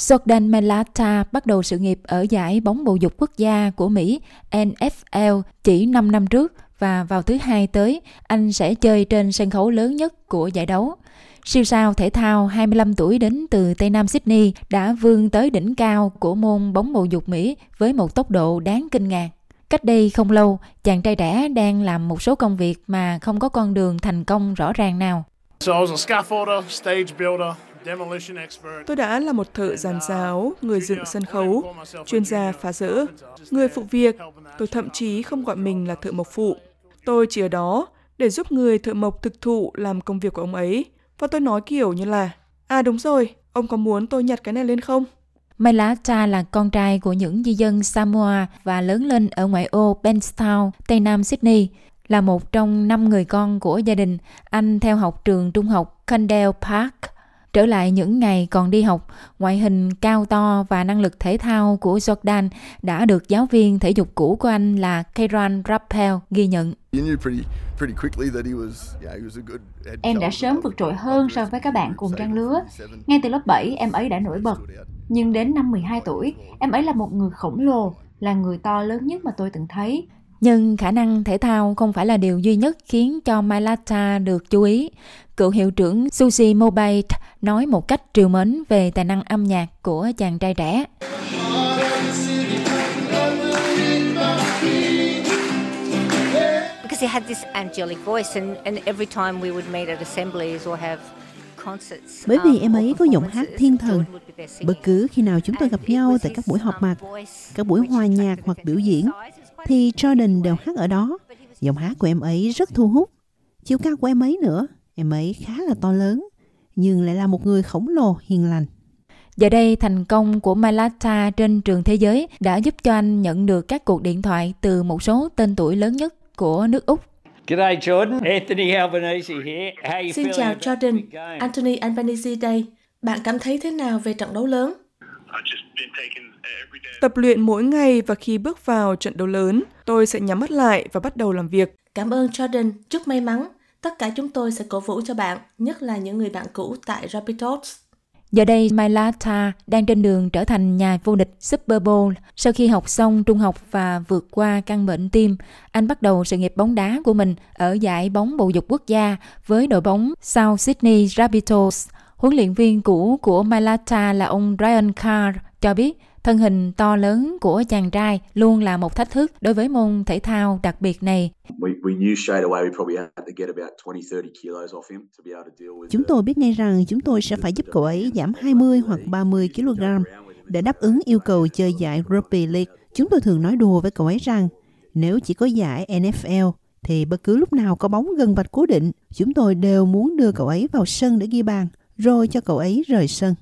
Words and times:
Jordan 0.00 0.50
Melata 0.50 1.24
bắt 1.32 1.46
đầu 1.46 1.62
sự 1.62 1.78
nghiệp 1.78 2.00
ở 2.04 2.26
giải 2.30 2.60
bóng 2.60 2.84
bầu 2.84 2.96
dục 2.96 3.12
quốc 3.18 3.30
gia 3.36 3.70
của 3.76 3.88
Mỹ 3.88 4.20
NFL 4.50 5.42
chỉ 5.64 5.86
5 5.86 6.12
năm 6.12 6.26
trước 6.26 6.52
và 6.78 7.04
vào 7.04 7.22
thứ 7.22 7.36
hai 7.42 7.66
tới, 7.66 8.00
anh 8.26 8.52
sẽ 8.52 8.74
chơi 8.74 9.04
trên 9.04 9.32
sân 9.32 9.50
khấu 9.50 9.70
lớn 9.70 9.96
nhất 9.96 10.28
của 10.28 10.48
giải 10.48 10.66
đấu. 10.66 10.94
Siêu 11.44 11.64
sao 11.64 11.94
thể 11.94 12.10
thao 12.10 12.46
25 12.46 12.94
tuổi 12.94 13.18
đến 13.18 13.46
từ 13.50 13.74
Tây 13.74 13.90
Nam 13.90 14.08
Sydney 14.08 14.52
đã 14.70 14.96
vươn 15.00 15.30
tới 15.30 15.50
đỉnh 15.50 15.74
cao 15.74 16.12
của 16.18 16.34
môn 16.34 16.72
bóng 16.72 16.92
bầu 16.92 17.04
dục 17.04 17.28
Mỹ 17.28 17.56
với 17.78 17.92
một 17.92 18.14
tốc 18.14 18.30
độ 18.30 18.60
đáng 18.60 18.88
kinh 18.92 19.08
ngạc. 19.08 19.28
Cách 19.70 19.84
đây 19.84 20.10
không 20.10 20.30
lâu, 20.30 20.58
chàng 20.84 21.02
trai 21.02 21.16
trẻ 21.16 21.48
đang 21.48 21.82
làm 21.82 22.08
một 22.08 22.22
số 22.22 22.34
công 22.34 22.56
việc 22.56 22.82
mà 22.86 23.18
không 23.22 23.38
có 23.38 23.48
con 23.48 23.74
đường 23.74 23.98
thành 23.98 24.24
công 24.24 24.54
rõ 24.54 24.72
ràng 24.72 24.98
nào. 24.98 25.24
Tôi 28.86 28.96
đã 28.96 29.20
là 29.20 29.32
một 29.32 29.54
thợ 29.54 29.76
giàn 29.76 29.98
giáo, 30.08 30.52
người 30.62 30.80
dựng 30.80 31.06
sân 31.06 31.24
khấu, 31.24 31.74
chuyên 32.06 32.24
gia 32.24 32.52
phá 32.52 32.72
rỡ, 32.72 33.04
người 33.50 33.68
phụ 33.68 33.82
việc. 33.90 34.16
Tôi 34.58 34.68
thậm 34.68 34.90
chí 34.90 35.22
không 35.22 35.44
gọi 35.44 35.56
mình 35.56 35.88
là 35.88 35.94
thợ 35.94 36.12
mộc 36.12 36.26
phụ. 36.30 36.56
Tôi 37.04 37.26
chỉ 37.30 37.40
ở 37.40 37.48
đó 37.48 37.88
để 38.18 38.30
giúp 38.30 38.52
người 38.52 38.78
thợ 38.78 38.94
mộc 38.94 39.22
thực 39.22 39.40
thụ 39.40 39.72
làm 39.74 40.00
công 40.00 40.20
việc 40.20 40.32
của 40.32 40.42
ông 40.42 40.54
ấy. 40.54 40.84
Và 41.18 41.26
tôi 41.26 41.40
nói 41.40 41.60
kiểu 41.60 41.92
như 41.92 42.04
là, 42.04 42.30
à 42.66 42.82
đúng 42.82 42.98
rồi, 42.98 43.34
ông 43.52 43.66
có 43.66 43.76
muốn 43.76 44.06
tôi 44.06 44.24
nhặt 44.24 44.40
cái 44.44 44.52
này 44.52 44.64
lên 44.64 44.80
không? 44.80 45.04
Mailata 45.58 46.26
là 46.26 46.42
con 46.42 46.70
trai 46.70 46.98
của 46.98 47.12
những 47.12 47.42
di 47.44 47.54
dân 47.54 47.82
Samoa 47.82 48.46
và 48.64 48.80
lớn 48.80 49.04
lên 49.04 49.28
ở 49.30 49.46
ngoại 49.46 49.66
ô 49.66 50.00
Bankstown, 50.02 50.70
Tây 50.88 51.00
Nam 51.00 51.24
Sydney. 51.24 51.68
Là 52.08 52.20
một 52.20 52.52
trong 52.52 52.88
năm 52.88 53.08
người 53.08 53.24
con 53.24 53.60
của 53.60 53.78
gia 53.78 53.94
đình, 53.94 54.18
anh 54.44 54.80
theo 54.80 54.96
học 54.96 55.24
trường 55.24 55.52
trung 55.52 55.66
học 55.66 56.02
Candale 56.06 56.52
Park. 56.60 56.94
Trở 57.52 57.66
lại 57.66 57.90
những 57.90 58.18
ngày 58.18 58.48
còn 58.50 58.70
đi 58.70 58.82
học, 58.82 59.06
ngoại 59.38 59.58
hình 59.58 59.94
cao 59.94 60.24
to 60.24 60.64
và 60.68 60.84
năng 60.84 61.00
lực 61.00 61.20
thể 61.20 61.36
thao 61.36 61.78
của 61.80 61.98
Jordan 61.98 62.48
đã 62.82 63.04
được 63.04 63.28
giáo 63.28 63.46
viên 63.50 63.78
thể 63.78 63.90
dục 63.90 64.08
cũ 64.14 64.36
của 64.40 64.48
anh 64.48 64.76
là 64.76 65.02
Kieran 65.02 65.62
Rappel 65.68 66.14
ghi 66.30 66.46
nhận. 66.46 66.74
Em 70.02 70.18
đã 70.18 70.30
sớm 70.30 70.60
vượt 70.62 70.74
trội 70.76 70.94
hơn 70.94 71.28
so 71.28 71.44
với 71.44 71.60
các 71.60 71.74
bạn 71.74 71.92
cùng 71.96 72.12
trang 72.16 72.34
lứa. 72.34 72.60
Ngay 73.06 73.20
từ 73.22 73.28
lớp 73.28 73.40
7, 73.46 73.76
em 73.78 73.92
ấy 73.92 74.08
đã 74.08 74.18
nổi 74.18 74.40
bật. 74.40 74.58
Nhưng 75.08 75.32
đến 75.32 75.54
năm 75.54 75.70
12 75.70 76.00
tuổi, 76.04 76.34
em 76.58 76.70
ấy 76.70 76.82
là 76.82 76.92
một 76.92 77.12
người 77.12 77.30
khổng 77.30 77.60
lồ, 77.60 77.94
là 78.20 78.34
người 78.34 78.58
to 78.58 78.82
lớn 78.82 79.06
nhất 79.06 79.24
mà 79.24 79.30
tôi 79.36 79.50
từng 79.50 79.66
thấy. 79.68 80.08
Nhưng 80.40 80.76
khả 80.76 80.90
năng 80.90 81.24
thể 81.24 81.38
thao 81.38 81.74
không 81.76 81.92
phải 81.92 82.06
là 82.06 82.16
điều 82.16 82.38
duy 82.38 82.56
nhất 82.56 82.78
khiến 82.84 83.20
cho 83.24 83.42
Mailata 83.42 84.18
được 84.18 84.50
chú 84.50 84.62
ý. 84.62 84.90
Cựu 85.36 85.50
hiệu 85.50 85.70
trưởng 85.70 86.10
Susie 86.10 86.54
Mobile 86.54 87.00
nói 87.42 87.66
một 87.66 87.88
cách 87.88 88.02
triều 88.14 88.28
mến 88.28 88.62
về 88.68 88.90
tài 88.90 89.04
năng 89.04 89.22
âm 89.22 89.44
nhạc 89.44 89.66
của 89.82 90.10
chàng 90.16 90.38
trai 90.38 90.54
trẻ. 90.54 90.84
Because 96.82 97.00
he 97.00 97.08
had 97.08 97.24
this 97.28 97.38
angelic 97.52 98.04
voice 98.04 98.28
and, 98.34 98.56
and 98.64 98.78
every 98.84 99.06
time 99.06 99.40
we 99.40 99.54
would 99.54 99.70
meet 99.72 99.88
at 99.88 99.98
assemblies 99.98 100.68
or 100.68 100.78
have 100.78 101.00
bởi 102.26 102.38
vì 102.44 102.58
em 102.58 102.72
ấy 102.72 102.94
có 102.98 103.04
giọng 103.04 103.28
hát 103.28 103.48
thiên 103.56 103.78
thần. 103.78 104.04
Bất 104.64 104.74
cứ 104.82 105.06
khi 105.12 105.22
nào 105.22 105.40
chúng 105.40 105.56
tôi 105.60 105.68
gặp 105.68 105.80
nhau 105.86 106.16
tại 106.22 106.32
các 106.36 106.44
buổi 106.48 106.58
họp 106.58 106.82
mặt, 106.82 106.94
các 107.54 107.66
buổi 107.66 107.86
hòa 107.86 108.06
nhạc 108.06 108.36
hoặc 108.44 108.58
biểu 108.64 108.78
diễn, 108.78 109.10
thì 109.66 109.90
Jordan 109.96 110.42
đều 110.42 110.54
hát 110.54 110.76
ở 110.76 110.86
đó. 110.86 111.18
Giọng 111.60 111.76
hát 111.76 111.98
của 111.98 112.06
em 112.06 112.20
ấy 112.20 112.50
rất 112.50 112.74
thu 112.74 112.88
hút. 112.88 113.10
Chiều 113.64 113.78
cao 113.78 113.96
của 113.96 114.06
em 114.06 114.22
ấy 114.22 114.38
nữa, 114.42 114.66
em 114.94 115.10
ấy 115.10 115.32
khá 115.32 115.52
là 115.68 115.74
to 115.80 115.92
lớn, 115.92 116.28
nhưng 116.76 117.02
lại 117.02 117.14
là 117.14 117.26
một 117.26 117.46
người 117.46 117.62
khổng 117.62 117.88
lồ 117.88 118.16
hiền 118.22 118.50
lành. 118.50 118.66
Giờ 119.36 119.48
đây, 119.48 119.76
thành 119.76 120.04
công 120.04 120.40
của 120.40 120.54
Mailata 120.54 121.30
trên 121.30 121.60
trường 121.60 121.84
thế 121.84 121.94
giới 121.94 122.28
đã 122.40 122.56
giúp 122.56 122.74
cho 122.82 122.92
anh 122.92 123.22
nhận 123.22 123.46
được 123.46 123.68
các 123.68 123.84
cuộc 123.84 124.02
điện 124.02 124.22
thoại 124.22 124.54
từ 124.60 124.82
một 124.82 125.02
số 125.02 125.28
tên 125.36 125.56
tuổi 125.56 125.76
lớn 125.76 125.96
nhất 125.96 126.36
của 126.36 126.66
nước 126.66 126.86
Úc. 126.86 127.00
G'day 127.46 127.78
Jordan, 127.78 128.20
Anthony 128.32 128.70
Albanese 128.70 129.34
here. 129.34 129.74
How 129.82 130.02
you 130.02 130.12
Xin 130.12 130.26
feeling 130.26 130.54
chào 130.60 130.76
Jordan? 130.76 131.00
Anthony 131.40 131.76
Albanese 131.76 132.34
đây. 132.34 132.66
Bạn 133.02 133.18
cảm 133.24 133.38
thấy 133.38 133.58
thế 133.62 133.70
nào 133.70 133.98
về 133.98 134.12
trận 134.12 134.32
đấu 134.32 134.46
lớn? 134.46 134.74
Tập 137.00 137.16
luyện 137.16 137.40
mỗi 137.40 137.64
ngày 137.64 138.02
và 138.02 138.14
khi 138.14 138.38
bước 138.38 138.66
vào 138.66 138.96
trận 138.96 139.16
đấu 139.16 139.26
lớn, 139.26 139.62
tôi 139.84 140.06
sẽ 140.06 140.20
nhắm 140.20 140.40
mắt 140.40 140.50
lại 140.50 140.88
và 140.92 141.00
bắt 141.00 141.16
đầu 141.16 141.32
làm 141.32 141.48
việc. 141.48 141.76
Cảm 141.94 142.10
ơn 142.10 142.26
Jordan, 142.26 142.72
chúc 142.90 143.08
may 143.08 143.20
mắn. 143.20 143.48
Tất 143.80 143.98
cả 143.98 144.10
chúng 144.16 144.28
tôi 144.28 144.52
sẽ 144.52 144.64
cổ 144.68 144.80
vũ 144.80 145.00
cho 145.04 145.14
bạn, 145.14 145.38
nhất 145.58 145.82
là 145.82 145.96
những 145.96 146.18
người 146.18 146.30
bạn 146.30 146.46
cũ 146.52 146.76
tại 146.86 147.08
Rapids. 147.08 147.76
Giờ 148.32 148.44
đây, 148.44 148.70
Mailata 148.72 149.52
đang 149.66 149.86
trên 149.86 150.02
đường 150.02 150.30
trở 150.30 150.44
thành 150.44 150.76
nhà 150.76 150.98
vô 151.04 151.16
địch 151.16 151.34
Super 151.40 151.82
Bowl. 151.82 152.12
Sau 152.36 152.52
khi 152.52 152.66
học 152.66 152.88
xong 152.88 153.24
trung 153.24 153.38
học 153.38 153.70
và 153.70 154.02
vượt 154.08 154.26
qua 154.30 154.60
căn 154.66 154.86
bệnh 154.86 155.10
tim, 155.10 155.36
anh 155.72 155.88
bắt 155.88 156.02
đầu 156.02 156.24
sự 156.24 156.36
nghiệp 156.36 156.52
bóng 156.56 156.74
đá 156.74 156.98
của 157.04 157.14
mình 157.14 157.34
ở 157.54 157.72
giải 157.72 158.10
bóng 158.10 158.36
bầu 158.36 158.50
dục 158.50 158.64
quốc 158.68 158.82
gia 158.86 159.16
với 159.46 159.66
đội 159.66 159.80
bóng 159.80 160.12
South 160.20 160.60
Sydney 160.60 161.08
Rabbitohs. 161.08 161.88
Huấn 162.20 162.34
luyện 162.34 162.52
viên 162.52 162.82
cũ 162.82 163.18
của 163.22 163.42
Mailata 163.42 164.12
là 164.12 164.26
ông 164.26 164.56
Brian 164.56 164.92
Carr 164.92 165.38
cho 165.60 165.74
biết 165.74 165.98
thân 166.22 166.38
hình 166.38 166.72
to 166.72 166.96
lớn 166.96 167.36
của 167.40 167.62
chàng 167.68 167.90
trai 167.90 168.20
luôn 168.34 168.60
là 168.60 168.76
một 168.76 168.96
thách 168.96 169.10
thức 169.10 169.32
đối 169.40 169.54
với 169.54 169.68
môn 169.68 170.04
thể 170.06 170.18
thao 170.18 170.60
đặc 170.62 170.80
biệt 170.80 171.02
này. 171.02 171.30
Chúng 175.90 176.04
tôi 176.08 176.22
biết 176.22 176.38
ngay 176.38 176.52
rằng 176.52 176.84
chúng 176.88 177.00
tôi 177.00 177.22
sẽ 177.22 177.36
phải 177.36 177.52
giúp 177.52 177.66
cậu 177.72 177.84
ấy 177.84 178.12
giảm 178.14 178.32
20 178.40 178.78
hoặc 178.78 179.00
30 179.06 179.48
kg 179.56 179.82
để 180.46 180.62
đáp 180.62 180.76
ứng 180.76 180.98
yêu 181.04 181.18
cầu 181.18 181.48
chơi 181.48 181.74
giải 181.78 182.02
Rugby 182.10 182.46
League. 182.46 182.74
Chúng 182.94 183.08
tôi 183.10 183.20
thường 183.20 183.42
nói 183.42 183.56
đùa 183.56 183.80
với 183.80 183.90
cậu 183.90 184.06
ấy 184.06 184.18
rằng 184.18 184.48
nếu 184.94 185.20
chỉ 185.20 185.34
có 185.34 185.46
giải 185.46 185.86
NFL 185.88 186.50
thì 186.82 187.04
bất 187.04 187.24
cứ 187.24 187.36
lúc 187.36 187.52
nào 187.52 187.76
có 187.76 187.88
bóng 187.88 188.08
gần 188.18 188.34
vạch 188.34 188.52
cố 188.52 188.66
định, 188.66 188.90
chúng 189.14 189.34
tôi 189.34 189.54
đều 189.54 189.86
muốn 189.86 190.16
đưa 190.16 190.32
cậu 190.32 190.48
ấy 190.48 190.68
vào 190.72 190.86
sân 190.86 191.18
để 191.18 191.26
ghi 191.26 191.42
bàn, 191.42 191.66
rồi 192.00 192.28
cho 192.28 192.40
cậu 192.40 192.58
ấy 192.58 192.84
rời 192.88 193.08
sân. 193.08 193.34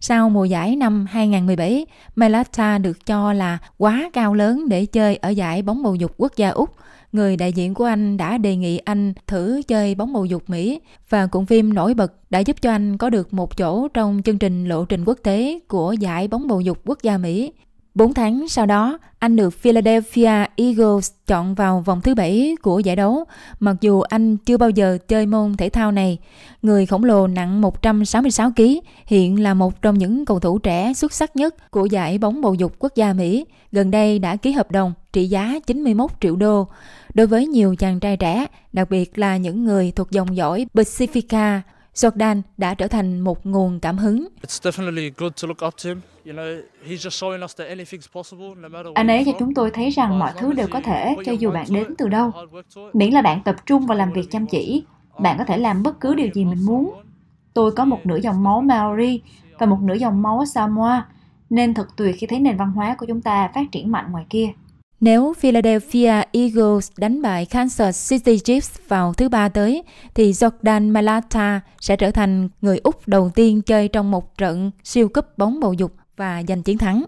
Sau 0.00 0.30
mùa 0.30 0.44
giải 0.44 0.76
năm 0.76 1.06
2017, 1.10 1.86
Melata 2.16 2.78
được 2.78 3.06
cho 3.06 3.32
là 3.32 3.58
quá 3.78 4.10
cao 4.12 4.34
lớn 4.34 4.68
để 4.68 4.86
chơi 4.86 5.16
ở 5.16 5.28
giải 5.28 5.62
bóng 5.62 5.82
bầu 5.82 5.94
dục 5.94 6.14
quốc 6.16 6.32
gia 6.36 6.50
Úc. 6.50 6.70
Người 7.12 7.36
đại 7.36 7.52
diện 7.52 7.74
của 7.74 7.84
anh 7.84 8.16
đã 8.16 8.38
đề 8.38 8.56
nghị 8.56 8.78
anh 8.78 9.12
thử 9.26 9.62
chơi 9.68 9.94
bóng 9.94 10.12
bầu 10.12 10.24
dục 10.24 10.42
Mỹ 10.50 10.80
và 11.08 11.26
cuộn 11.26 11.46
phim 11.46 11.74
nổi 11.74 11.94
bật 11.94 12.12
đã 12.30 12.38
giúp 12.38 12.62
cho 12.62 12.70
anh 12.70 12.98
có 12.98 13.10
được 13.10 13.34
một 13.34 13.56
chỗ 13.56 13.88
trong 13.88 14.22
chương 14.24 14.38
trình 14.38 14.68
lộ 14.68 14.84
trình 14.84 15.04
quốc 15.04 15.18
tế 15.22 15.58
của 15.68 15.92
giải 15.92 16.28
bóng 16.28 16.48
bầu 16.48 16.60
dục 16.60 16.78
quốc 16.84 16.98
gia 17.02 17.18
Mỹ. 17.18 17.52
4 17.94 18.14
tháng 18.14 18.48
sau 18.48 18.66
đó, 18.66 18.98
anh 19.18 19.36
được 19.36 19.50
Philadelphia 19.50 20.44
Eagles 20.56 21.10
chọn 21.26 21.54
vào 21.54 21.80
vòng 21.80 22.00
thứ 22.00 22.14
bảy 22.14 22.56
của 22.62 22.78
giải 22.78 22.96
đấu, 22.96 23.24
mặc 23.60 23.76
dù 23.80 24.00
anh 24.00 24.36
chưa 24.36 24.56
bao 24.56 24.70
giờ 24.70 24.98
chơi 25.08 25.26
môn 25.26 25.56
thể 25.56 25.68
thao 25.68 25.92
này. 25.92 26.18
Người 26.62 26.86
khổng 26.86 27.04
lồ 27.04 27.26
nặng 27.26 27.60
166 27.60 28.50
kg, 28.56 28.62
hiện 29.06 29.42
là 29.42 29.54
một 29.54 29.82
trong 29.82 29.98
những 29.98 30.24
cầu 30.24 30.40
thủ 30.40 30.58
trẻ 30.58 30.92
xuất 30.94 31.12
sắc 31.12 31.36
nhất 31.36 31.70
của 31.70 31.86
giải 31.86 32.18
bóng 32.18 32.40
bầu 32.40 32.54
dục 32.54 32.72
quốc 32.78 32.92
gia 32.94 33.12
Mỹ. 33.12 33.44
Gần 33.72 33.90
đây 33.90 34.18
đã 34.18 34.36
ký 34.36 34.52
hợp 34.52 34.70
đồng 34.70 34.92
trị 35.12 35.26
giá 35.26 35.54
91 35.66 36.10
triệu 36.20 36.36
đô. 36.36 36.66
Đối 37.14 37.26
với 37.26 37.46
nhiều 37.46 37.76
chàng 37.76 38.00
trai 38.00 38.16
trẻ, 38.16 38.46
đặc 38.72 38.90
biệt 38.90 39.18
là 39.18 39.36
những 39.36 39.64
người 39.64 39.92
thuộc 39.96 40.10
dòng 40.10 40.36
dõi 40.36 40.66
Pacifica, 40.74 41.60
Jordan 41.94 42.42
đã 42.56 42.74
trở 42.74 42.88
thành 42.88 43.20
một 43.20 43.46
nguồn 43.46 43.80
cảm 43.80 43.98
hứng. 43.98 44.28
Anh 48.94 49.08
ấy 49.08 49.22
cho 49.26 49.32
chúng 49.38 49.54
tôi 49.54 49.70
thấy 49.70 49.90
rằng 49.90 50.18
mọi 50.18 50.32
thứ 50.38 50.52
đều 50.52 50.66
có 50.70 50.80
thể 50.80 51.16
cho 51.24 51.32
dù 51.32 51.50
bạn 51.50 51.66
đến 51.70 51.94
từ 51.98 52.08
đâu. 52.08 52.32
Miễn 52.92 53.12
là 53.12 53.22
bạn 53.22 53.42
tập 53.44 53.56
trung 53.66 53.86
và 53.86 53.94
làm 53.94 54.12
việc 54.12 54.30
chăm 54.30 54.46
chỉ, 54.46 54.84
bạn 55.18 55.38
có 55.38 55.44
thể 55.44 55.58
làm 55.58 55.82
bất 55.82 56.00
cứ 56.00 56.14
điều 56.14 56.28
gì 56.34 56.44
mình 56.44 56.66
muốn. 56.66 56.94
Tôi 57.54 57.72
có 57.72 57.84
một 57.84 58.06
nửa 58.06 58.16
dòng 58.16 58.42
máu 58.42 58.60
Maori 58.60 59.20
và 59.58 59.66
một 59.66 59.78
nửa 59.82 59.94
dòng 59.94 60.22
máu 60.22 60.44
Samoa, 60.46 61.06
nên 61.50 61.74
thật 61.74 61.86
tuyệt 61.96 62.16
khi 62.18 62.26
thấy 62.26 62.40
nền 62.40 62.56
văn 62.56 62.72
hóa 62.72 62.96
của 62.98 63.06
chúng 63.06 63.22
ta 63.22 63.50
phát 63.54 63.64
triển 63.72 63.92
mạnh 63.92 64.12
ngoài 64.12 64.24
kia. 64.30 64.48
Nếu 65.04 65.34
Philadelphia 65.38 66.22
Eagles 66.32 66.90
đánh 66.96 67.22
bại 67.22 67.46
Kansas 67.46 68.10
City 68.10 68.36
Chiefs 68.36 68.78
vào 68.88 69.14
thứ 69.14 69.28
ba 69.28 69.48
tới, 69.48 69.82
thì 70.14 70.32
Jordan 70.32 70.92
Malata 70.92 71.60
sẽ 71.80 71.96
trở 71.96 72.10
thành 72.10 72.48
người 72.60 72.80
Úc 72.82 73.08
đầu 73.08 73.30
tiên 73.34 73.62
chơi 73.62 73.88
trong 73.88 74.10
một 74.10 74.38
trận 74.38 74.70
siêu 74.84 75.08
cúp 75.08 75.38
bóng 75.38 75.60
bầu 75.60 75.72
dục 75.72 75.92
và 76.16 76.42
giành 76.48 76.62
chiến 76.62 76.78
thắng. 76.78 77.04